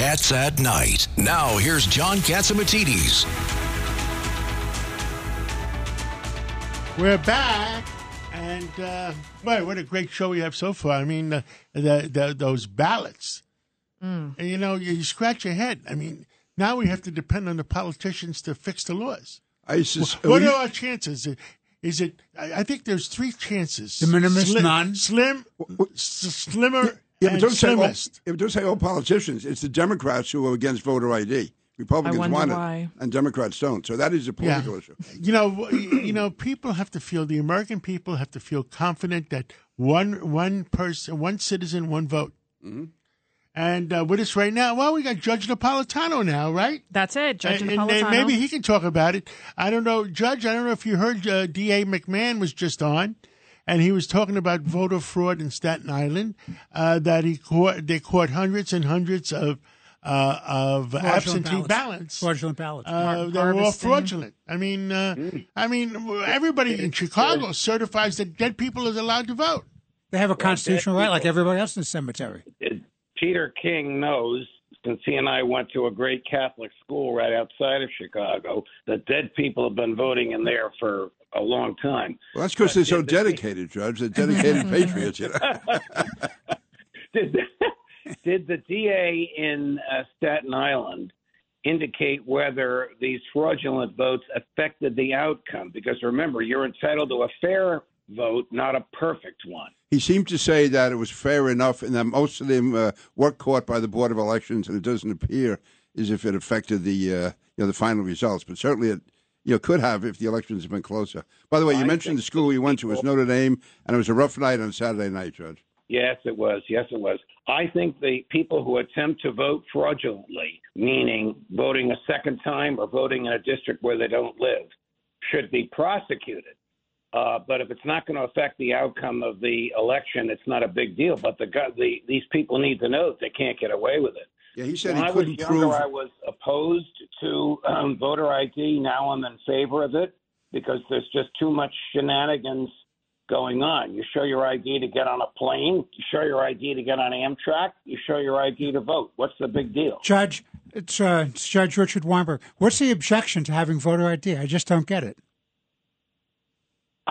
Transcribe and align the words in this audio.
Cats 0.00 0.32
at 0.32 0.58
Night. 0.60 1.08
Now, 1.18 1.58
here's 1.58 1.84
John 1.86 2.16
Catsimatidis. 2.20 3.26
We're 6.98 7.18
back. 7.18 7.84
And, 8.32 8.70
uh, 8.80 9.12
boy, 9.44 9.62
what 9.66 9.76
a 9.76 9.82
great 9.82 10.08
show 10.08 10.30
we 10.30 10.38
have 10.40 10.56
so 10.56 10.72
far. 10.72 10.92
I 10.92 11.04
mean, 11.04 11.34
uh, 11.34 11.42
the, 11.74 12.08
the, 12.10 12.34
those 12.34 12.64
ballots, 12.66 13.42
Mm. 14.02 14.40
you 14.42 14.56
know, 14.56 14.76
you 14.76 15.04
scratch 15.04 15.44
your 15.44 15.52
head. 15.52 15.82
I 15.86 15.94
mean, 15.94 16.24
now 16.56 16.76
we 16.76 16.86
have 16.86 17.02
to 17.02 17.10
depend 17.10 17.46
on 17.50 17.58
the 17.58 17.64
politicians 17.64 18.40
to 18.40 18.54
fix 18.54 18.82
the 18.84 18.94
laws. 18.94 19.42
ISIS. 19.68 20.14
What 20.24 20.42
are 20.42 20.48
our 20.54 20.68
chances? 20.68 21.28
Is 21.82 22.00
it? 22.00 22.22
I 22.38 22.52
I 22.60 22.62
think 22.62 22.86
there's 22.86 23.06
three 23.08 23.32
chances. 23.32 23.98
De 23.98 24.06
minimis, 24.06 24.50
Slim, 24.52 24.62
none? 24.62 24.94
Slim, 24.94 25.44
s- 25.92 26.00
slimmer, 26.00 26.98
Yeah, 27.20 27.32
but 27.32 27.40
don't 27.40 27.50
say, 27.50 27.74
all, 27.74 27.82
yeah, 27.82 27.92
but 28.24 28.38
don't 28.38 28.50
say 28.50 28.62
all 28.64 28.76
politicians. 28.76 29.44
It's 29.44 29.60
the 29.60 29.68
Democrats 29.68 30.30
who 30.30 30.46
are 30.48 30.54
against 30.54 30.82
voter 30.82 31.12
ID. 31.12 31.52
Republicans 31.80 32.18
wonder 32.18 32.34
want 32.34 32.50
why. 32.50 32.76
it, 32.94 33.02
and 33.02 33.10
Democrats 33.10 33.58
don't. 33.58 33.86
So 33.86 33.96
that 33.96 34.12
is 34.12 34.28
a 34.28 34.32
political 34.32 34.76
issue. 34.76 34.94
You 35.20 35.32
know, 35.32 35.68
you 35.70 36.12
know, 36.12 36.30
people 36.30 36.72
have 36.72 36.90
to 36.92 37.00
feel. 37.00 37.26
The 37.26 37.38
American 37.38 37.80
people 37.80 38.16
have 38.16 38.30
to 38.32 38.40
feel 38.40 38.62
confident 38.62 39.30
that 39.30 39.52
one 39.76 40.30
one 40.30 40.64
person, 40.64 41.18
one 41.18 41.38
citizen, 41.38 41.88
one 41.88 42.06
vote. 42.06 42.32
Mm-hmm. 42.64 42.84
And 43.54 43.92
uh, 43.92 44.04
with 44.06 44.20
us 44.20 44.36
right 44.36 44.52
now, 44.52 44.74
well, 44.74 44.94
we 44.94 45.02
got 45.02 45.16
Judge 45.16 45.48
Napolitano 45.48 46.24
now, 46.24 46.52
right? 46.52 46.82
That's 46.90 47.16
it, 47.16 47.38
Judge 47.38 47.62
and, 47.62 47.70
and 47.70 47.80
Napolitano. 47.80 48.10
maybe 48.10 48.34
he 48.34 48.48
can 48.48 48.62
talk 48.62 48.84
about 48.84 49.14
it. 49.16 49.28
I 49.56 49.70
don't 49.70 49.82
know, 49.82 50.06
Judge. 50.06 50.46
I 50.46 50.54
don't 50.54 50.64
know 50.66 50.72
if 50.72 50.86
you 50.86 50.96
heard 50.96 51.26
uh, 51.26 51.46
D.A. 51.46 51.84
McMahon 51.84 52.38
was 52.38 52.52
just 52.52 52.82
on, 52.82 53.16
and 53.70 53.80
he 53.80 53.92
was 53.92 54.08
talking 54.08 54.36
about 54.36 54.62
voter 54.62 54.98
fraud 54.98 55.40
in 55.40 55.48
Staten 55.48 55.88
Island. 55.88 56.34
Uh, 56.74 56.98
that 56.98 57.22
he 57.22 57.36
caught, 57.36 57.86
they 57.86 58.00
caught 58.00 58.30
hundreds 58.30 58.72
and 58.72 58.84
hundreds 58.84 59.32
of 59.32 59.60
uh, 60.02 60.40
of 60.44 60.90
Fraudulent 60.90 61.14
absentee 61.16 61.50
ballots. 61.50 61.68
ballots. 61.68 62.18
Fraudulent 62.18 62.58
ballots. 62.58 62.88
Uh, 62.88 63.26
they 63.26 63.38
were 63.38 63.54
all 63.54 63.70
fraudulent. 63.70 64.34
I 64.48 64.56
mean, 64.56 64.90
uh, 64.90 65.14
I 65.54 65.68
mean, 65.68 65.94
everybody 66.26 66.82
in 66.82 66.90
Chicago 66.90 67.52
certifies 67.52 68.16
that 68.16 68.36
dead 68.36 68.56
people 68.56 68.88
is 68.88 68.96
allowed 68.96 69.28
to 69.28 69.34
vote. 69.34 69.64
They 70.10 70.18
have 70.18 70.30
a 70.30 70.36
constitutional 70.36 70.96
right, 70.96 71.08
like 71.08 71.24
everybody 71.24 71.60
else 71.60 71.76
in 71.76 71.82
the 71.82 71.86
cemetery. 71.86 72.42
Peter 73.16 73.54
King 73.62 74.00
knows, 74.00 74.48
since 74.84 75.00
he 75.04 75.16
and 75.16 75.28
I 75.28 75.42
went 75.42 75.70
to 75.72 75.86
a 75.86 75.90
great 75.90 76.24
Catholic 76.28 76.70
school 76.82 77.14
right 77.14 77.32
outside 77.32 77.82
of 77.82 77.90
Chicago, 78.00 78.64
that 78.86 79.04
dead 79.06 79.34
people 79.34 79.68
have 79.68 79.76
been 79.76 79.94
voting 79.94 80.32
in 80.32 80.44
there 80.44 80.72
for 80.78 81.10
a 81.34 81.40
long 81.40 81.76
time. 81.76 82.18
Well, 82.34 82.42
that's 82.42 82.54
because 82.54 82.74
they're 82.74 82.84
so 82.84 83.02
dedicated, 83.02 83.70
Judge. 83.70 84.00
They're 84.00 84.08
dedicated 84.08 84.62
patriots. 84.70 85.20
You 85.20 85.28
know? 85.28 85.78
Did, 87.12 87.36
did 88.24 88.46
the 88.46 88.56
DA 88.68 89.32
in 89.36 89.78
uh, 89.90 90.02
Staten 90.16 90.54
Island 90.54 91.12
indicate 91.64 92.26
whether 92.26 92.88
these 93.00 93.20
fraudulent 93.32 93.96
votes 93.96 94.24
affected 94.34 94.96
the 94.96 95.14
outcome? 95.14 95.70
Because 95.72 95.96
remember, 96.02 96.42
you're 96.42 96.64
entitled 96.64 97.10
to 97.10 97.22
a 97.24 97.28
fair 97.40 97.82
vote, 98.10 98.46
not 98.50 98.74
a 98.74 98.84
perfect 98.92 99.42
one. 99.46 99.70
He 99.90 100.00
seemed 100.00 100.28
to 100.28 100.38
say 100.38 100.68
that 100.68 100.92
it 100.92 100.96
was 100.96 101.10
fair 101.10 101.48
enough, 101.48 101.82
and 101.82 101.94
that 101.94 102.04
most 102.04 102.40
of 102.40 102.48
them 102.48 102.74
uh, 102.74 102.92
were 103.16 103.32
caught 103.32 103.66
by 103.66 103.80
the 103.80 103.88
Board 103.88 104.12
of 104.12 104.18
Elections, 104.18 104.68
and 104.68 104.76
it 104.76 104.82
doesn't 104.82 105.10
appear 105.10 105.58
as 105.98 106.10
if 106.10 106.24
it 106.24 106.34
affected 106.34 106.84
the 106.84 107.14
uh, 107.14 107.30
you 107.56 107.64
know 107.64 107.66
the 107.66 107.72
final 107.72 108.04
results. 108.04 108.44
But 108.44 108.58
certainly, 108.58 108.90
it 108.90 109.00
you 109.44 109.52
know 109.52 109.58
could 109.58 109.80
have 109.80 110.04
if 110.04 110.18
the 110.18 110.26
elections 110.26 110.62
had 110.62 110.70
been 110.70 110.82
closer. 110.82 111.24
By 111.50 111.60
the 111.60 111.66
way, 111.66 111.74
you 111.74 111.80
I 111.80 111.86
mentioned 111.86 112.18
the 112.18 112.22
school 112.22 112.52
you 112.52 112.62
went 112.62 112.78
to 112.80 112.88
was 112.88 113.02
Notre 113.02 113.26
Dame, 113.26 113.60
and 113.86 113.94
it 113.94 113.98
was 113.98 114.08
a 114.08 114.14
rough 114.14 114.38
night 114.38 114.60
on 114.60 114.72
Saturday 114.72 115.08
night, 115.08 115.34
Judge. 115.34 115.64
Yes, 115.88 116.18
it 116.24 116.36
was. 116.36 116.62
Yes, 116.68 116.84
it 116.92 117.00
was. 117.00 117.18
I 117.48 117.66
think 117.66 117.98
the 117.98 118.24
people 118.30 118.62
who 118.62 118.78
attempt 118.78 119.22
to 119.22 119.32
vote 119.32 119.64
fraudulently, 119.72 120.62
meaning 120.76 121.34
voting 121.50 121.90
a 121.90 121.96
second 122.06 122.38
time 122.44 122.78
or 122.78 122.86
voting 122.86 123.26
in 123.26 123.32
a 123.32 123.40
district 123.40 123.82
where 123.82 123.98
they 123.98 124.06
don't 124.06 124.38
live, 124.38 124.68
should 125.32 125.50
be 125.50 125.68
prosecuted. 125.72 126.54
Uh, 127.12 127.40
but 127.46 127.60
if 127.60 127.70
it's 127.70 127.84
not 127.84 128.06
going 128.06 128.16
to 128.16 128.22
affect 128.22 128.56
the 128.58 128.72
outcome 128.72 129.22
of 129.22 129.40
the 129.40 129.72
election, 129.76 130.30
it's 130.30 130.46
not 130.46 130.62
a 130.62 130.68
big 130.68 130.96
deal. 130.96 131.16
But 131.16 131.38
the, 131.38 131.46
the 131.76 132.02
these 132.06 132.22
people 132.30 132.58
need 132.58 132.78
to 132.80 132.88
know 132.88 133.10
that 133.10 133.20
they 133.20 133.30
can't 133.30 133.58
get 133.58 133.72
away 133.72 133.98
with 133.98 134.14
it. 134.16 134.28
Yeah, 134.56 134.64
he 134.64 134.76
said 134.76 134.94
when 134.94 135.02
he 135.02 135.08
I 135.08 135.10
was 135.10 135.24
couldn't 135.24 135.40
younger, 135.40 135.58
prove. 135.58 135.72
I 135.72 135.86
was 135.86 136.10
opposed 136.26 137.02
to 137.20 137.58
um, 137.66 137.98
voter 137.98 138.28
ID. 138.32 138.80
Now 138.80 139.10
I'm 139.10 139.24
in 139.24 139.38
favor 139.46 139.82
of 139.84 139.94
it 139.94 140.14
because 140.52 140.80
there's 140.88 141.08
just 141.12 141.28
too 141.38 141.50
much 141.50 141.72
shenanigans 141.92 142.68
going 143.28 143.62
on. 143.62 143.94
You 143.94 144.04
show 144.12 144.24
your 144.24 144.46
ID 144.46 144.80
to 144.80 144.88
get 144.88 145.06
on 145.06 145.20
a 145.20 145.26
plane. 145.38 145.84
You 145.92 146.04
show 146.12 146.22
your 146.22 146.44
ID 146.44 146.74
to 146.74 146.82
get 146.82 146.98
on 146.98 147.12
Amtrak. 147.12 147.70
You 147.84 147.96
show 148.06 148.18
your 148.18 148.40
ID 148.42 148.72
to 148.72 148.80
vote. 148.80 149.12
What's 149.16 149.34
the 149.38 149.48
big 149.48 149.72
deal? 149.72 150.00
Judge, 150.02 150.44
it's, 150.74 151.00
uh, 151.00 151.26
it's 151.28 151.48
Judge 151.48 151.76
Richard 151.76 152.04
Weinberg. 152.04 152.40
What's 152.58 152.80
the 152.80 152.90
objection 152.90 153.44
to 153.44 153.52
having 153.52 153.78
voter 153.78 154.06
ID? 154.08 154.36
I 154.36 154.46
just 154.46 154.66
don't 154.66 154.86
get 154.86 155.04
it. 155.04 155.16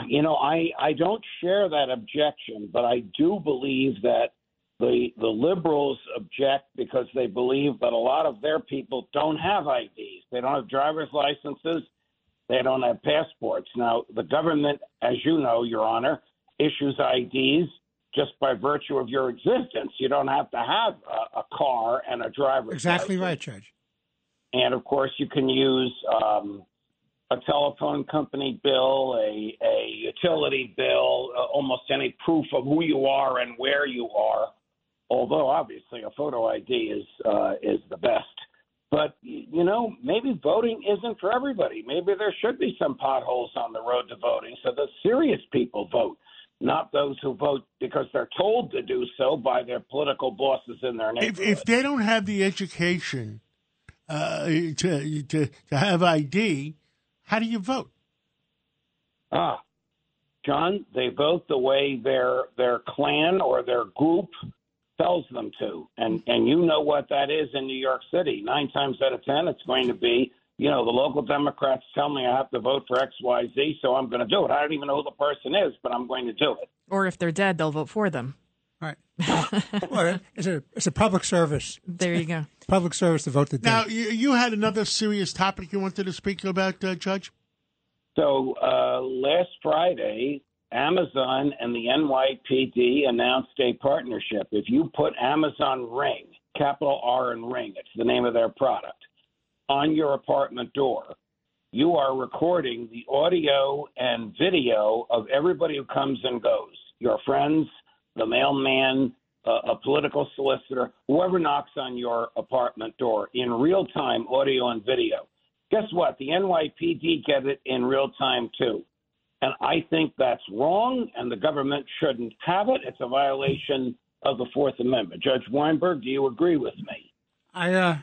You 0.07 0.21
know, 0.21 0.35
I 0.35 0.69
I 0.79 0.93
don't 0.93 1.23
share 1.41 1.69
that 1.69 1.89
objection, 1.91 2.69
but 2.71 2.85
I 2.85 3.01
do 3.17 3.39
believe 3.43 4.01
that 4.01 4.29
the 4.79 5.09
the 5.17 5.27
liberals 5.27 5.99
object 6.15 6.65
because 6.75 7.05
they 7.13 7.27
believe 7.27 7.79
that 7.81 7.93
a 7.93 7.97
lot 7.97 8.25
of 8.25 8.41
their 8.41 8.59
people 8.59 9.09
don't 9.13 9.37
have 9.37 9.65
IDs. 9.67 10.25
They 10.31 10.41
don't 10.41 10.55
have 10.55 10.69
driver's 10.69 11.09
licenses. 11.11 11.83
They 12.47 12.61
don't 12.63 12.81
have 12.81 13.01
passports. 13.03 13.69
Now, 13.75 14.05
the 14.15 14.23
government, 14.23 14.79
as 15.03 15.13
you 15.23 15.37
know, 15.39 15.63
Your 15.63 15.85
Honor, 15.85 16.21
issues 16.57 16.99
IDs 16.99 17.69
just 18.15 18.31
by 18.39 18.53
virtue 18.53 18.97
of 18.97 19.07
your 19.07 19.29
existence. 19.29 19.91
You 19.99 20.09
don't 20.09 20.27
have 20.27 20.49
to 20.51 20.57
have 20.57 20.95
a, 21.07 21.39
a 21.39 21.43
car 21.53 22.01
and 22.09 22.23
a 22.23 22.29
driver's 22.29 22.73
Exactly 22.73 23.17
license. 23.17 23.47
right, 23.47 23.55
Judge. 23.55 23.73
And 24.53 24.73
of 24.73 24.83
course, 24.83 25.11
you 25.17 25.27
can 25.27 25.47
use 25.47 25.93
um, 26.23 26.63
a 27.31 27.37
telephone 27.45 28.03
company 28.05 28.59
bill, 28.63 29.15
a, 29.19 29.57
a 29.63 29.87
utility 29.87 30.73
bill, 30.75 31.29
uh, 31.37 31.43
almost 31.53 31.83
any 31.93 32.15
proof 32.25 32.45
of 32.53 32.63
who 32.63 32.83
you 32.83 33.05
are 33.05 33.39
and 33.39 33.53
where 33.57 33.85
you 33.85 34.09
are. 34.09 34.47
Although 35.11 35.47
obviously 35.47 36.01
a 36.03 36.09
photo 36.15 36.47
ID 36.47 36.71
is 36.73 37.05
uh, 37.25 37.53
is 37.61 37.79
the 37.89 37.97
best. 37.97 38.25
But 38.91 39.17
you 39.21 39.63
know, 39.63 39.93
maybe 40.03 40.39
voting 40.41 40.81
isn't 40.97 41.19
for 41.19 41.31
everybody. 41.33 41.83
Maybe 41.85 42.13
there 42.17 42.33
should 42.41 42.57
be 42.57 42.75
some 42.81 42.95
potholes 42.97 43.51
on 43.55 43.73
the 43.73 43.81
road 43.81 44.03
to 44.09 44.15
voting, 44.15 44.55
so 44.63 44.71
the 44.75 44.87
serious 45.03 45.39
people 45.51 45.87
vote, 45.91 46.17
not 46.59 46.91
those 46.91 47.15
who 47.21 47.35
vote 47.35 47.61
because 47.79 48.05
they're 48.13 48.29
told 48.37 48.71
to 48.71 48.81
do 48.81 49.05
so 49.17 49.37
by 49.37 49.61
their 49.63 49.79
political 49.79 50.31
bosses 50.31 50.77
in 50.81 50.97
their 50.97 51.09
If, 51.09 51.15
neighborhood. 51.21 51.47
if 51.47 51.63
they 51.65 51.81
don't 51.83 52.01
have 52.01 52.25
the 52.25 52.43
education 52.43 53.41
uh, 54.07 54.45
to, 54.45 55.21
to 55.23 55.49
to 55.69 55.77
have 55.77 56.01
ID, 56.01 56.75
how 57.29 57.37
do 57.37 57.45
you 57.45 57.59
vote? 57.59 57.91
Ah, 59.31 59.61
John, 60.43 60.83
they 60.95 61.09
vote 61.09 61.47
the 61.47 61.57
way 61.57 62.01
their 62.03 62.45
their 62.57 62.79
clan 62.87 63.39
or 63.39 63.61
their 63.61 63.85
group 63.95 64.29
tells 64.99 65.25
them 65.31 65.51
to, 65.59 65.87
and 65.97 66.23
and 66.25 66.47
you 66.47 66.65
know 66.65 66.81
what 66.81 67.07
that 67.09 67.29
is 67.29 67.47
in 67.53 67.67
New 67.67 67.77
York 67.77 68.01
City. 68.11 68.41
Nine 68.43 68.67
times 68.71 68.97
out 69.05 69.13
of 69.13 69.23
ten, 69.25 69.47
it's 69.47 69.61
going 69.67 69.87
to 69.87 69.93
be 69.93 70.31
you 70.57 70.71
know 70.71 70.83
the 70.83 70.89
local 70.89 71.21
Democrats 71.21 71.83
tell 71.93 72.09
me 72.09 72.25
I 72.25 72.35
have 72.35 72.49
to 72.49 72.59
vote 72.59 72.85
for 72.87 72.99
X 72.99 73.13
Y 73.21 73.43
Z, 73.53 73.77
so 73.79 73.93
I'm 73.93 74.09
going 74.09 74.21
to 74.21 74.27
do 74.27 74.43
it. 74.45 74.49
I 74.49 74.61
don't 74.61 74.73
even 74.73 74.87
know 74.87 74.95
who 74.95 75.03
the 75.03 75.11
person 75.11 75.53
is, 75.53 75.73
but 75.83 75.93
I'm 75.93 76.07
going 76.07 76.25
to 76.25 76.33
do 76.33 76.55
it. 76.59 76.69
Or 76.89 77.05
if 77.05 77.15
they're 77.19 77.31
dead, 77.31 77.59
they'll 77.59 77.71
vote 77.71 77.89
for 77.89 78.09
them. 78.09 78.33
Right. 78.81 78.95
well, 79.89 80.19
it's 80.35 80.47
a 80.47 80.63
it's 80.73 80.87
a 80.87 80.91
public 80.91 81.25
service. 81.25 81.79
There 81.85 82.13
you 82.13 82.25
go. 82.25 82.45
Public 82.67 82.93
service 82.93 83.23
to 83.23 83.29
vote 83.29 83.49
the 83.49 83.59
Now, 83.61 83.85
you, 83.85 84.03
you 84.09 84.33
had 84.33 84.53
another 84.53 84.85
serious 84.85 85.33
topic 85.33 85.73
you 85.73 85.79
wanted 85.79 86.05
to 86.05 86.13
speak 86.13 86.43
about, 86.45 86.81
uh, 86.83 86.95
Judge. 86.95 87.31
So 88.15 88.55
uh, 88.61 89.01
last 89.01 89.49
Friday, 89.61 90.43
Amazon 90.71 91.51
and 91.59 91.75
the 91.75 91.87
NYPD 91.87 93.09
announced 93.09 93.59
a 93.59 93.73
partnership. 93.73 94.47
If 94.51 94.65
you 94.67 94.89
put 94.95 95.13
Amazon 95.21 95.91
Ring, 95.91 96.27
capital 96.57 97.01
R 97.03 97.31
and 97.31 97.51
Ring, 97.51 97.73
it's 97.75 97.89
the 97.97 98.05
name 98.05 98.23
of 98.23 98.33
their 98.33 98.49
product, 98.49 99.03
on 99.67 99.93
your 99.93 100.13
apartment 100.13 100.71
door, 100.73 101.15
you 101.71 101.95
are 101.95 102.17
recording 102.17 102.87
the 102.91 103.05
audio 103.11 103.85
and 103.97 104.33
video 104.39 105.05
of 105.09 105.27
everybody 105.29 105.75
who 105.77 105.85
comes 105.85 106.19
and 106.23 106.41
goes 106.41 106.75
your 106.99 107.19
friends, 107.25 107.67
the 108.19 108.25
mailman, 108.25 109.11
a, 109.45 109.71
a 109.71 109.75
political 109.83 110.29
solicitor, 110.35 110.91
whoever 111.07 111.39
knocks 111.39 111.71
on 111.77 111.97
your 111.97 112.29
apartment 112.37 112.95
door 112.97 113.29
in 113.33 113.51
real 113.51 113.85
time, 113.87 114.27
audio 114.27 114.69
and 114.69 114.85
video. 114.85 115.27
Guess 115.71 115.83
what? 115.93 116.17
The 116.19 116.27
NYPD 116.27 117.25
get 117.25 117.45
it 117.45 117.61
in 117.65 117.83
real 117.85 118.09
time 118.19 118.49
too. 118.57 118.83
And 119.41 119.53
I 119.61 119.85
think 119.89 120.13
that's 120.17 120.41
wrong, 120.51 121.07
and 121.15 121.31
the 121.31 121.37
government 121.37 121.85
shouldn't 122.01 122.33
have 122.45 122.67
it. 122.69 122.81
It's 122.85 122.97
a 122.99 123.07
violation 123.07 123.95
of 124.23 124.37
the 124.37 124.45
Fourth 124.53 124.77
Amendment. 124.81 125.23
Judge 125.23 125.43
Weinberg, 125.49 126.01
do 126.01 126.09
you 126.09 126.27
agree 126.27 126.57
with 126.57 126.75
me? 126.75 127.11
I 127.53 127.73
uh, 127.73 127.97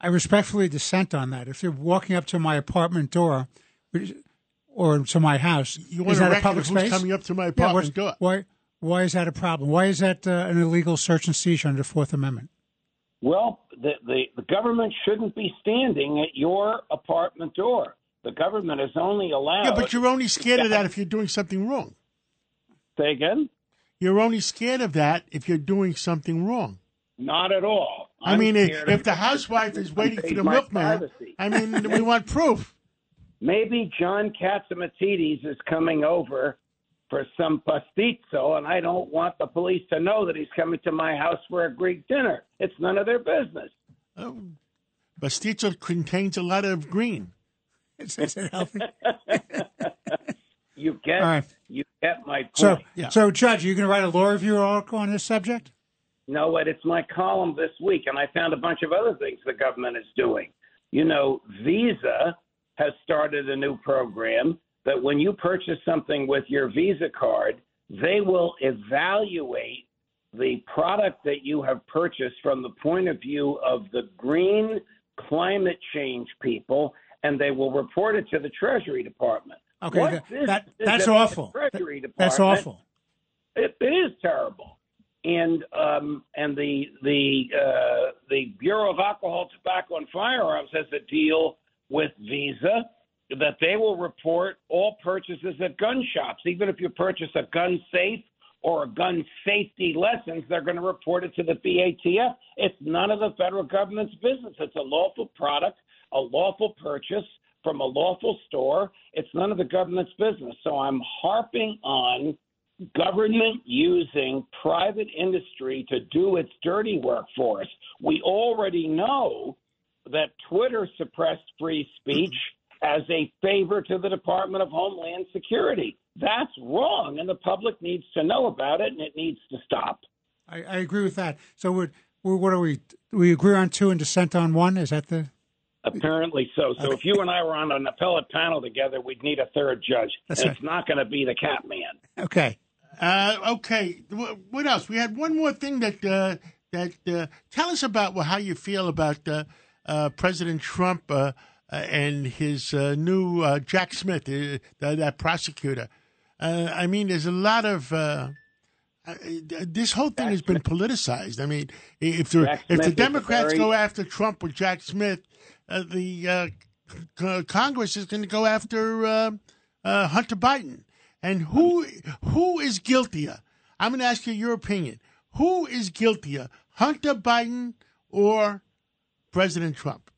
I 0.00 0.08
respectfully 0.08 0.68
dissent 0.68 1.14
on 1.14 1.30
that. 1.30 1.48
If 1.48 1.62
you're 1.62 1.72
walking 1.72 2.14
up 2.14 2.26
to 2.26 2.38
my 2.38 2.56
apartment 2.56 3.10
door 3.10 3.48
or 4.68 4.98
to 4.98 5.20
my 5.20 5.38
house, 5.38 5.78
You 5.88 6.02
want 6.04 6.12
is 6.12 6.20
a 6.20 6.24
that 6.24 6.38
a 6.38 6.40
public 6.42 6.64
of 6.64 6.68
who's 6.70 6.78
space? 6.80 6.90
coming 6.90 7.12
up 7.12 7.22
to 7.24 7.34
my 7.34 7.46
apartment 7.46 7.74
what's- 7.74 7.88
door? 7.90 8.14
Why? 8.18 8.44
Why 8.80 9.02
is 9.02 9.12
that 9.12 9.26
a 9.26 9.32
problem? 9.32 9.70
Why 9.70 9.86
is 9.86 10.00
that 10.00 10.26
uh, 10.26 10.30
an 10.30 10.60
illegal 10.60 10.96
search 10.96 11.26
and 11.26 11.34
seizure 11.34 11.68
under 11.68 11.78
the 11.78 11.84
Fourth 11.84 12.12
Amendment? 12.12 12.50
Well, 13.22 13.60
the, 13.70 13.92
the, 14.04 14.24
the 14.36 14.42
government 14.42 14.92
shouldn't 15.04 15.34
be 15.34 15.52
standing 15.60 16.20
at 16.20 16.36
your 16.36 16.82
apartment 16.90 17.54
door. 17.54 17.96
The 18.24 18.32
government 18.32 18.80
is 18.80 18.90
only 18.96 19.30
allowed. 19.30 19.64
Yeah, 19.64 19.74
but 19.74 19.92
you're 19.92 20.06
only 20.06 20.28
scared 20.28 20.60
of 20.60 20.70
that 20.70 20.84
if 20.84 20.96
you're 20.96 21.06
doing 21.06 21.28
something 21.28 21.68
wrong. 21.68 21.94
Say 22.98 23.12
again? 23.12 23.48
You're 24.00 24.20
only 24.20 24.40
scared 24.40 24.80
of 24.80 24.92
that 24.92 25.24
if 25.30 25.48
you're 25.48 25.58
doing 25.58 25.94
something 25.94 26.46
wrong. 26.46 26.78
Not 27.18 27.52
at 27.52 27.64
all. 27.64 28.10
i 28.22 28.32
I'm 28.32 28.40
mean, 28.40 28.56
if, 28.56 28.88
if 28.88 29.04
the 29.04 29.14
housewife 29.14 29.78
is 29.78 29.92
waiting 29.96 30.20
for 30.20 30.34
the 30.34 30.44
milkman. 30.44 31.10
I 31.38 31.48
mean, 31.48 31.90
we 31.90 32.02
want 32.02 32.26
proof. 32.26 32.74
Maybe 33.40 33.90
John 33.98 34.32
Catsimatidis 34.40 35.46
is 35.46 35.56
coming 35.68 36.04
over 36.04 36.58
for 37.08 37.24
some 37.36 37.62
pastitsio, 37.68 38.58
and 38.58 38.66
I 38.66 38.80
don't 38.80 39.12
want 39.12 39.38
the 39.38 39.46
police 39.46 39.82
to 39.92 40.00
know 40.00 40.26
that 40.26 40.36
he's 40.36 40.48
coming 40.56 40.80
to 40.84 40.92
my 40.92 41.16
house 41.16 41.38
for 41.48 41.64
a 41.66 41.74
Greek 41.74 42.06
dinner. 42.08 42.42
It's 42.58 42.74
none 42.80 42.98
of 42.98 43.06
their 43.06 43.18
business. 43.20 43.70
Oh, 44.16 44.42
Pastitsio 45.20 45.78
contains 45.78 46.36
a 46.36 46.42
lot 46.42 46.64
of 46.64 46.90
green. 46.90 47.32
Is, 47.98 48.18
is 48.18 48.36
it 48.36 48.50
healthy? 48.52 48.80
You 50.74 51.00
get, 51.04 51.20
right. 51.20 51.44
you 51.68 51.84
get 52.02 52.26
my 52.26 52.42
point. 52.42 52.56
So, 52.58 52.78
Yeah. 52.94 53.08
so 53.08 53.30
Judge, 53.30 53.64
are 53.64 53.68
you 53.68 53.74
going 53.74 53.86
to 53.86 53.90
write 53.90 54.04
a 54.04 54.08
law 54.08 54.28
review 54.28 54.58
article 54.58 54.98
on 54.98 55.10
this 55.10 55.22
subject? 55.22 55.72
No, 56.28 56.52
but 56.52 56.68
it's 56.68 56.84
my 56.84 57.02
column 57.14 57.54
this 57.56 57.70
week, 57.82 58.02
and 58.06 58.18
I 58.18 58.26
found 58.34 58.52
a 58.52 58.56
bunch 58.58 58.80
of 58.82 58.92
other 58.92 59.14
things 59.16 59.38
the 59.46 59.54
government 59.54 59.96
is 59.96 60.04
doing. 60.16 60.52
You 60.92 61.04
know, 61.04 61.40
Visa 61.64 62.36
has 62.74 62.92
started 63.04 63.48
a 63.48 63.56
new 63.56 63.78
program 63.78 64.58
that 64.86 65.00
when 65.02 65.18
you 65.18 65.32
purchase 65.34 65.78
something 65.84 66.26
with 66.26 66.44
your 66.48 66.68
Visa 66.68 67.08
card, 67.10 67.60
they 67.90 68.20
will 68.22 68.54
evaluate 68.60 69.86
the 70.32 70.62
product 70.72 71.22
that 71.24 71.42
you 71.44 71.60
have 71.62 71.86
purchased 71.86 72.36
from 72.42 72.62
the 72.62 72.70
point 72.82 73.08
of 73.08 73.20
view 73.20 73.58
of 73.64 73.86
the 73.92 74.08
green 74.16 74.80
climate 75.28 75.78
change 75.94 76.28
people, 76.40 76.94
and 77.24 77.38
they 77.40 77.50
will 77.50 77.72
report 77.72 78.16
it 78.16 78.28
to 78.30 78.38
the 78.38 78.50
Treasury 78.50 79.02
Department. 79.02 79.60
Okay, 79.82 79.98
that- 79.98 80.24
that- 80.46 80.68
is 80.78 80.86
that's 80.86 81.04
the 81.06 81.12
awful. 81.12 81.50
Treasury 81.50 82.00
Department, 82.00 82.16
That's 82.16 82.40
awful. 82.40 82.80
it, 83.56 83.76
it 83.80 83.84
is 83.84 84.12
terrible. 84.22 84.78
And 85.24 85.64
um, 85.72 86.22
and 86.36 86.56
the 86.56 86.84
the 87.02 87.50
uh, 87.52 88.12
the 88.30 88.54
Bureau 88.60 88.92
of 88.92 89.00
Alcohol, 89.00 89.48
Tobacco, 89.56 89.96
and 89.96 90.08
Firearms 90.12 90.70
has 90.72 90.86
a 90.92 91.00
deal 91.10 91.58
with 91.88 92.12
Visa 92.20 92.88
that 93.30 93.56
they 93.60 93.76
will 93.76 93.96
report 93.96 94.56
all 94.68 94.96
purchases 95.02 95.54
at 95.62 95.76
gun 95.78 96.04
shops, 96.14 96.42
even 96.46 96.68
if 96.68 96.80
you 96.80 96.88
purchase 96.88 97.28
a 97.34 97.42
gun 97.52 97.80
safe 97.92 98.24
or 98.62 98.84
a 98.84 98.88
gun 98.88 99.24
safety 99.44 99.94
lessons, 99.96 100.44
they're 100.48 100.60
going 100.60 100.76
to 100.76 100.82
report 100.82 101.24
it 101.24 101.34
to 101.34 101.42
the 101.42 101.54
BATF. 101.54 102.34
It's 102.56 102.74
none 102.80 103.10
of 103.10 103.20
the 103.20 103.34
federal 103.36 103.64
government's 103.64 104.14
business. 104.16 104.54
It's 104.58 104.76
a 104.76 104.80
lawful 104.80 105.26
product, 105.34 105.78
a 106.12 106.18
lawful 106.18 106.74
purchase 106.82 107.24
from 107.62 107.80
a 107.80 107.84
lawful 107.84 108.38
store. 108.46 108.92
It's 109.12 109.28
none 109.34 109.50
of 109.50 109.58
the 109.58 109.64
government's 109.64 110.12
business. 110.18 110.54
So 110.62 110.78
I'm 110.78 111.00
harping 111.20 111.78
on 111.82 112.36
government 112.96 113.62
using 113.64 114.46
private 114.62 115.08
industry 115.16 115.84
to 115.88 116.00
do 116.12 116.36
its 116.36 116.50
dirty 116.62 117.00
work 117.02 117.26
for 117.36 117.62
us. 117.62 117.68
We 118.00 118.20
already 118.22 118.86
know 118.86 119.56
that 120.10 120.30
Twitter 120.48 120.88
suppressed 120.96 121.42
free 121.58 121.88
speech 122.00 122.34
as 122.82 123.02
a 123.10 123.32
favor 123.42 123.82
to 123.82 123.98
the 123.98 124.08
Department 124.08 124.62
of 124.62 124.68
Homeland 124.68 125.26
Security. 125.32 125.98
That's 126.16 126.52
wrong, 126.62 127.18
and 127.18 127.28
the 127.28 127.34
public 127.34 127.80
needs 127.82 128.04
to 128.14 128.22
know 128.22 128.46
about 128.46 128.80
it, 128.80 128.92
and 128.92 129.00
it 129.00 129.12
needs 129.16 129.38
to 129.50 129.56
stop. 129.64 130.00
I, 130.48 130.62
I 130.62 130.76
agree 130.76 131.02
with 131.02 131.16
that. 131.16 131.38
So, 131.56 131.72
we're, 131.72 131.90
we're, 132.22 132.36
what 132.36 132.52
are 132.52 132.60
we? 132.60 132.80
We 133.12 133.32
agree 133.32 133.54
on 133.54 133.68
two 133.68 133.90
and 133.90 133.98
dissent 133.98 134.34
on 134.34 134.54
one. 134.54 134.76
Is 134.76 134.90
that 134.90 135.08
the? 135.08 135.30
Apparently 135.84 136.50
so. 136.56 136.74
So 136.80 136.90
if 136.90 137.04
you 137.04 137.14
and 137.20 137.30
I 137.30 137.44
were 137.44 137.54
on 137.54 137.70
an 137.70 137.86
appellate 137.86 138.28
panel 138.30 138.60
together, 138.60 139.00
we'd 139.00 139.22
need 139.22 139.38
a 139.38 139.46
third 139.54 139.84
judge. 139.88 140.10
That's 140.28 140.40
and 140.40 140.48
right. 140.48 140.56
it's 140.56 140.64
not 140.64 140.86
going 140.88 140.98
to 140.98 141.04
be 141.04 141.24
the 141.24 141.34
cat 141.36 141.64
man. 141.64 142.24
Okay. 142.24 142.58
Uh, 143.00 143.36
okay, 143.56 144.02
what 144.50 144.66
else? 144.66 144.88
We 144.88 144.96
had 144.96 145.16
one 145.16 145.36
more 145.36 145.52
thing 145.52 145.80
that 145.80 146.04
uh, 146.04 146.36
that 146.72 146.92
uh, 147.06 147.26
tell 147.50 147.68
us 147.68 147.82
about 147.82 148.14
well, 148.14 148.24
how 148.24 148.38
you 148.38 148.54
feel 148.54 148.88
about 148.88 149.26
uh, 149.28 149.44
uh, 149.84 150.08
President 150.10 150.62
Trump 150.62 151.04
uh, 151.10 151.32
and 151.70 152.26
his 152.26 152.72
uh, 152.72 152.94
new 152.96 153.42
uh, 153.42 153.58
Jack 153.58 153.92
Smith, 153.94 154.28
uh, 154.28 154.58
that, 154.80 154.98
that 154.98 155.18
prosecutor. 155.18 155.88
Uh, 156.38 156.70
I 156.72 156.86
mean, 156.86 157.08
there's 157.08 157.26
a 157.26 157.32
lot 157.32 157.64
of. 157.64 157.92
Uh, 157.92 158.30
uh, 159.06 159.14
this 159.20 159.92
whole 159.92 160.10
thing 160.10 160.28
has 160.28 160.42
been 160.42 160.60
politicized. 160.60 161.40
I 161.40 161.46
mean, 161.46 161.70
if 162.00 162.30
the 162.30 162.44
Jack 162.44 162.64
if 162.68 162.78
the 162.78 162.84
Smith 162.84 162.96
Democrats 162.96 163.44
very- 163.52 163.58
go 163.58 163.72
after 163.72 164.02
Trump 164.04 164.42
with 164.42 164.52
Jack 164.52 164.82
Smith, 164.82 165.20
uh, 165.68 165.84
the 165.88 166.28
uh, 166.28 166.46
c- 167.18 167.44
Congress 167.44 167.96
is 167.96 168.04
going 168.06 168.22
to 168.22 168.28
go 168.28 168.46
after 168.46 169.06
uh, 169.06 169.30
uh, 169.84 170.08
Hunter 170.08 170.36
Biden. 170.36 170.82
And 171.22 171.42
who 171.42 171.86
who 172.24 172.58
is 172.60 172.78
guiltier? 172.78 173.38
I'm 173.78 173.90
going 173.92 174.00
to 174.00 174.06
ask 174.06 174.26
you 174.26 174.32
your 174.32 174.52
opinion. 174.52 175.00
Who 175.34 175.66
is 175.66 175.90
guiltier, 175.90 176.48
Hunter 176.70 177.14
Biden 177.14 177.74
or 178.10 178.62
President 179.32 179.76
Trump? 179.76 180.10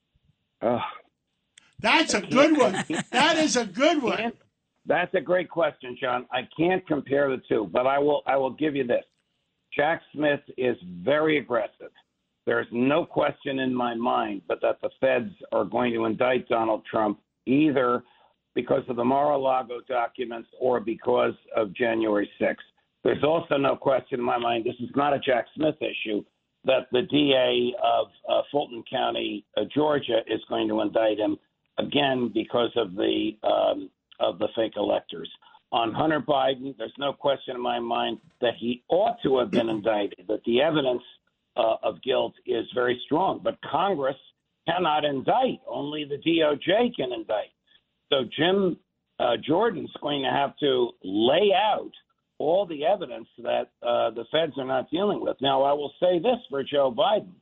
Ugh. 0.62 0.80
That's 1.80 2.14
a 2.14 2.20
good 2.20 2.56
one. 2.56 2.84
That 3.12 3.38
is 3.38 3.56
a 3.56 3.64
good 3.64 4.02
one. 4.02 4.32
That's 4.86 5.12
a 5.14 5.20
great 5.20 5.50
question, 5.50 5.96
John. 6.00 6.26
I 6.32 6.48
can't 6.56 6.86
compare 6.86 7.28
the 7.28 7.42
two, 7.48 7.68
but 7.72 7.86
I 7.86 7.98
will. 7.98 8.22
I 8.26 8.36
will 8.36 8.50
give 8.50 8.74
you 8.74 8.86
this. 8.86 9.04
Jack 9.76 10.02
Smith 10.14 10.40
is 10.56 10.76
very 11.04 11.38
aggressive. 11.38 11.90
There's 12.46 12.66
no 12.72 13.04
question 13.04 13.58
in 13.58 13.74
my 13.74 13.94
mind, 13.94 14.42
but 14.48 14.60
that 14.62 14.80
the 14.80 14.88
feds 15.00 15.30
are 15.52 15.66
going 15.66 15.92
to 15.92 16.06
indict 16.06 16.48
Donald 16.48 16.82
Trump 16.90 17.20
either 17.44 18.02
because 18.54 18.82
of 18.88 18.96
the 18.96 19.04
Mar-a-Lago 19.04 19.80
documents 19.86 20.48
or 20.58 20.80
because 20.80 21.34
of 21.54 21.74
January 21.74 22.28
6th. 22.40 22.56
There's 23.04 23.22
also 23.22 23.58
no 23.58 23.76
question 23.76 24.18
in 24.18 24.24
my 24.24 24.38
mind. 24.38 24.64
This 24.64 24.74
is 24.80 24.90
not 24.96 25.12
a 25.12 25.18
Jack 25.18 25.44
Smith 25.54 25.76
issue. 25.80 26.24
That 26.64 26.88
the 26.90 27.02
DA 27.02 27.74
of 27.84 28.06
uh, 28.28 28.42
Fulton 28.50 28.82
County, 28.90 29.44
uh, 29.56 29.62
Georgia, 29.72 30.20
is 30.26 30.40
going 30.48 30.68
to 30.68 30.80
indict 30.80 31.18
him 31.18 31.36
again 31.78 32.30
because 32.32 32.70
of 32.76 32.94
the 32.94 33.30
um, 33.42 33.90
of 34.20 34.38
the 34.38 34.48
fake 34.56 34.74
electors. 34.76 35.30
On 35.70 35.92
Hunter 35.92 36.20
Biden, 36.20 36.74
there's 36.78 36.94
no 36.98 37.12
question 37.12 37.54
in 37.54 37.62
my 37.62 37.78
mind 37.78 38.18
that 38.40 38.54
he 38.58 38.82
ought 38.88 39.16
to 39.22 39.38
have 39.38 39.50
been 39.50 39.68
indicted. 39.68 40.26
That 40.26 40.42
the 40.44 40.62
evidence 40.62 41.02
uh, 41.56 41.76
of 41.82 42.02
guilt 42.02 42.34
is 42.46 42.64
very 42.74 43.00
strong, 43.04 43.40
but 43.44 43.58
Congress 43.70 44.16
cannot 44.66 45.04
indict. 45.04 45.60
Only 45.68 46.04
the 46.04 46.16
DOJ 46.16 46.94
can 46.96 47.12
indict. 47.12 47.52
So 48.10 48.24
Jim 48.36 48.78
uh, 49.18 49.36
Jordan's 49.46 49.90
going 50.00 50.22
to 50.22 50.30
have 50.30 50.56
to 50.58 50.90
lay 51.02 51.50
out 51.54 51.90
all 52.38 52.66
the 52.66 52.84
evidence 52.84 53.28
that 53.38 53.70
uh, 53.82 54.10
the 54.10 54.24
feds 54.30 54.52
are 54.58 54.64
not 54.64 54.90
dealing 54.90 55.20
with. 55.20 55.36
Now, 55.40 55.62
I 55.62 55.72
will 55.72 55.92
say 56.00 56.18
this 56.18 56.38
for 56.48 56.62
Joe 56.62 56.94
Biden: 56.96 57.32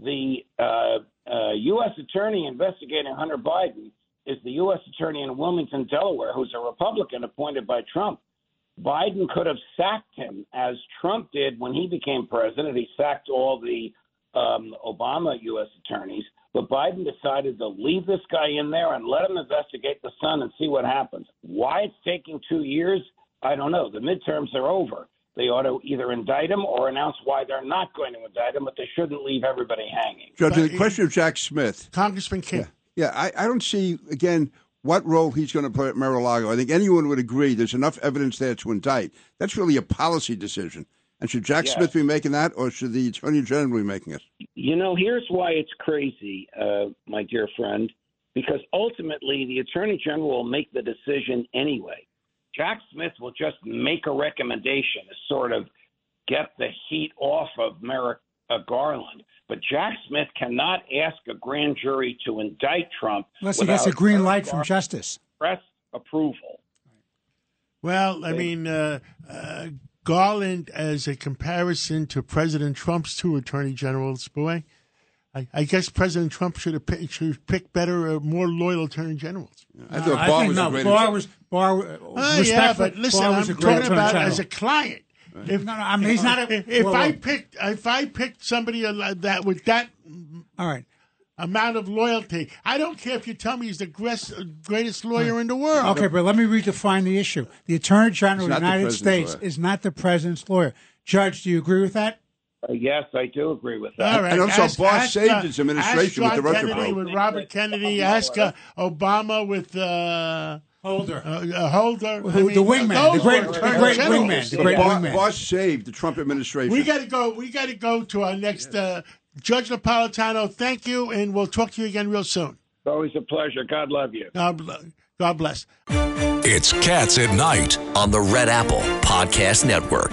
the 0.00 0.36
uh, 0.58 0.98
uh, 1.30 1.52
U.S. 1.52 1.90
attorney 1.98 2.46
investigating 2.46 3.14
Hunter 3.16 3.36
Biden 3.36 3.90
is 4.26 4.38
the 4.44 4.52
U.S. 4.52 4.78
attorney 4.88 5.22
in 5.22 5.36
Wilmington, 5.36 5.86
Delaware, 5.90 6.32
who's 6.32 6.52
a 6.54 6.60
Republican 6.60 7.24
appointed 7.24 7.66
by 7.66 7.80
Trump. 7.92 8.20
Biden 8.82 9.28
could 9.30 9.46
have 9.46 9.56
sacked 9.76 10.14
him 10.14 10.46
as 10.54 10.76
Trump 11.00 11.30
did 11.32 11.58
when 11.58 11.72
he 11.72 11.88
became 11.88 12.26
president. 12.28 12.76
He 12.76 12.86
sacked 12.96 13.28
all 13.28 13.60
the 13.60 13.92
um, 14.38 14.74
Obama 14.86 15.36
U.S. 15.42 15.66
attorneys, 15.84 16.24
but 16.54 16.68
Biden 16.68 17.04
decided 17.04 17.58
to 17.58 17.66
leave 17.66 18.06
this 18.06 18.20
guy 18.30 18.48
in 18.48 18.70
there 18.70 18.94
and 18.94 19.06
let 19.06 19.28
him 19.28 19.36
investigate 19.36 20.00
the 20.02 20.12
son 20.20 20.42
and 20.42 20.52
see 20.58 20.68
what 20.68 20.84
happens. 20.84 21.26
Why 21.42 21.82
it's 21.82 21.94
taking 22.04 22.40
two 22.48 22.62
years, 22.62 23.00
I 23.42 23.56
don't 23.56 23.72
know. 23.72 23.90
The 23.90 23.98
midterms 23.98 24.54
are 24.54 24.68
over. 24.68 25.08
They 25.38 25.44
ought 25.44 25.62
to 25.62 25.78
either 25.84 26.10
indict 26.10 26.50
him 26.50 26.64
or 26.64 26.88
announce 26.88 27.14
why 27.24 27.44
they're 27.46 27.64
not 27.64 27.94
going 27.94 28.12
to 28.14 28.24
indict 28.24 28.56
him, 28.56 28.64
but 28.64 28.74
they 28.76 28.88
shouldn't 28.96 29.22
leave 29.22 29.44
everybody 29.44 29.88
hanging. 29.88 30.32
Judge, 30.36 30.54
But 30.56 30.62
the 30.70 30.76
question 30.76 31.04
of 31.04 31.12
Jack 31.12 31.38
Smith. 31.38 31.88
Congressman 31.92 32.40
King. 32.40 32.66
Yeah, 32.96 33.12
I, 33.14 33.30
I 33.36 33.46
don't 33.46 33.62
see 33.62 34.00
again 34.10 34.50
what 34.82 35.06
role 35.06 35.30
he's 35.30 35.52
going 35.52 35.64
to 35.64 35.70
play 35.70 35.88
at 35.88 35.94
Mar-a-Lago. 35.94 36.50
I 36.50 36.56
think 36.56 36.70
anyone 36.70 37.06
would 37.08 37.20
agree 37.20 37.54
there's 37.54 37.72
enough 37.72 37.98
evidence 37.98 38.38
there 38.38 38.56
to 38.56 38.72
indict. 38.72 39.12
That's 39.38 39.56
really 39.56 39.76
a 39.76 39.82
policy 39.82 40.34
decision. 40.34 40.86
And 41.20 41.30
should 41.30 41.44
Jack 41.44 41.66
Yes. 41.66 41.74
Smith 41.74 41.92
be 41.92 42.02
making 42.02 42.32
that, 42.32 42.52
or 42.56 42.72
should 42.72 42.92
the 42.92 43.06
Attorney 43.06 43.42
General 43.42 43.78
be 43.78 43.84
making 43.84 44.14
it? 44.14 44.22
You 44.56 44.74
know, 44.74 44.96
here's 44.96 45.24
why 45.28 45.52
it's 45.52 45.70
crazy, 45.78 46.48
uh, 46.60 46.86
my 47.06 47.22
dear 47.22 47.48
friend, 47.56 47.92
because 48.34 48.60
ultimately 48.72 49.46
the 49.46 49.60
Attorney 49.60 50.00
General 50.04 50.28
will 50.28 50.44
make 50.44 50.72
the 50.72 50.82
decision 50.82 51.46
anyway. 51.54 52.04
Jack 52.58 52.80
Smith 52.92 53.12
will 53.20 53.30
just 53.30 53.56
make 53.64 54.06
a 54.06 54.12
recommendation 54.12 55.02
to 55.08 55.14
sort 55.28 55.52
of 55.52 55.66
get 56.26 56.50
the 56.58 56.68
heat 56.88 57.12
off 57.20 57.48
of 57.58 57.80
Merrick 57.80 58.18
uh, 58.50 58.58
Garland. 58.68 59.22
But 59.48 59.58
Jack 59.70 59.94
Smith 60.08 60.26
cannot 60.36 60.80
ask 60.92 61.16
a 61.30 61.34
grand 61.34 61.78
jury 61.80 62.18
to 62.26 62.40
indict 62.40 62.88
Trump 63.00 63.26
Unless 63.40 63.60
he 63.60 63.66
gets 63.66 63.86
a 63.86 63.92
green 63.92 64.24
light 64.24 64.46
from 64.46 64.62
justice. 64.64 65.18
Press 65.38 65.60
approval. 65.94 66.60
Well, 67.80 68.24
I 68.24 68.32
mean, 68.32 68.66
uh, 68.66 68.98
uh, 69.30 69.68
Garland 70.04 70.68
as 70.70 71.06
a 71.06 71.14
comparison 71.14 72.06
to 72.08 72.22
President 72.22 72.76
Trump's 72.76 73.16
two 73.16 73.36
attorney 73.36 73.72
generals, 73.72 74.26
boy. 74.26 74.64
I, 75.34 75.46
I 75.52 75.64
guess 75.64 75.88
President 75.90 76.32
Trump 76.32 76.56
should 76.58 76.72
have 76.74 76.86
picked, 76.86 77.12
should 77.12 77.46
pick 77.46 77.72
better, 77.72 78.16
uh, 78.16 78.20
more 78.20 78.48
loyal 78.48 78.84
attorney 78.84 79.14
generals. 79.14 79.66
I 79.90 80.00
thought 80.00 80.18
I 80.18 80.26
Barr 80.26 80.38
think 80.40 80.48
was 80.48 80.56
no. 80.56 80.68
a 80.68 80.70
great. 80.70 80.84
Barr 80.84 81.10
was 81.10 81.28
Barr. 81.50 81.86
uh, 81.86 81.98
Oh, 82.00 82.42
yeah, 82.42 82.72
but 82.72 82.96
listen, 82.96 83.24
I'm 83.24 83.36
was 83.36 83.48
a 83.50 83.54
great 83.54 83.74
talking 83.76 83.92
about 83.92 84.12
general. 84.12 84.28
as 84.30 84.38
a 84.38 84.44
client. 84.44 85.02
If, 85.46 85.62
No, 85.64 85.74
no, 85.74 85.80
I 85.80 85.96
mean, 85.96 86.08
he's 86.10 86.22
not 86.24 86.38
a- 86.50 86.52
If, 86.52 86.68
if 86.68 86.84
well, 86.86 86.94
I 86.96 87.08
well. 87.10 87.18
picked, 87.20 87.56
if 87.62 87.86
I 87.86 88.06
picked 88.06 88.42
somebody 88.44 88.86
like 88.90 89.20
that 89.20 89.44
with 89.44 89.64
that 89.66 89.90
All 90.58 90.66
right. 90.66 90.84
amount 91.36 91.76
of 91.76 91.88
loyalty, 91.88 92.50
I 92.64 92.78
don't 92.78 92.98
care 92.98 93.14
if 93.16 93.28
you 93.28 93.34
tell 93.34 93.56
me 93.58 93.66
he's 93.66 93.78
the 93.78 93.86
greatest, 93.86 94.32
greatest 94.64 95.04
lawyer 95.04 95.38
in 95.40 95.46
the 95.46 95.54
world. 95.54 95.96
Okay, 95.98 96.08
but 96.08 96.24
let 96.24 96.34
me 96.36 96.44
redefine 96.44 97.04
the 97.04 97.18
issue. 97.18 97.46
The 97.66 97.74
Attorney 97.76 98.10
General 98.12 98.46
of 98.46 98.54
the 98.54 98.60
not 98.60 98.60
the 98.72 98.78
United 98.78 98.92
States 98.96 99.34
lawyer. 99.34 99.42
is 99.44 99.58
not 99.58 99.82
the 99.82 99.92
president's 99.92 100.48
lawyer. 100.48 100.74
Judge, 101.04 101.42
do 101.44 101.50
you 101.50 101.58
agree 101.58 101.82
with 101.82 101.92
that? 101.92 102.20
Uh, 102.68 102.72
yes, 102.72 103.04
I 103.14 103.26
do 103.26 103.52
agree 103.52 103.78
with 103.78 103.92
that. 103.98 104.16
All 104.16 104.22
right. 104.22 104.32
And 104.32 104.40
also, 104.42 104.62
ask, 104.62 104.78
Barr 104.78 104.88
ask, 104.94 105.12
saved 105.12 105.30
uh, 105.30 105.40
his 105.42 105.60
administration 105.60 106.24
ask 106.24 106.36
with 106.36 106.42
the 106.44 106.50
John 106.50 106.54
Russia 106.54 106.66
Kennedy 106.74 106.92
probe. 106.92 107.06
with 107.06 107.14
Robert 107.14 107.48
Kennedy. 107.48 108.02
Ask 108.02 108.36
uh, 108.38 108.52
Obama 108.76 109.46
with 109.46 109.76
uh, 109.76 110.58
Holder. 110.82 111.22
uh, 111.24 111.46
uh, 111.46 111.68
Holder. 111.70 112.20
Who- 112.22 112.30
I 112.30 112.42
mean, 112.42 112.54
the 112.54 112.64
wingman, 112.64 113.12
the 113.16 113.22
great- 113.22 113.44
the 113.44 113.78
great 113.78 113.96
generals. 113.96 114.24
wingman, 114.24 114.50
the 114.50 114.56
great 114.56 114.76
Barr, 114.76 115.00
wingman. 115.00 115.14
Barr 115.14 115.30
saved 115.32 115.86
the 115.86 115.92
Trump 115.92 116.18
administration. 116.18 116.72
We 116.72 116.82
got 116.82 116.98
to 116.98 117.06
go. 117.06 117.30
We 117.30 117.50
got 117.50 117.66
to 117.66 117.74
go 117.76 118.02
to 118.04 118.22
our 118.22 118.34
next 118.36 118.74
uh, 118.74 119.02
Judge 119.40 119.68
Napolitano. 119.70 120.52
Thank 120.52 120.86
you, 120.86 121.12
and 121.12 121.32
we'll 121.34 121.46
talk 121.46 121.70
to 121.72 121.82
you 121.82 121.86
again 121.86 122.10
real 122.10 122.24
soon. 122.24 122.58
It's 122.78 122.86
always 122.88 123.12
a 123.14 123.20
pleasure. 123.20 123.62
God 123.62 123.90
love 123.90 124.14
you. 124.14 124.30
God. 124.34 124.60
God 125.20 125.36
bless. 125.38 125.66
It's 125.90 126.72
Cats 126.72 127.18
at 127.18 127.34
Night. 127.34 127.76
on 127.96 128.10
the 128.10 128.20
Red 128.20 128.48
Apple 128.48 128.80
Podcast 129.00 129.64
Network. 129.64 130.10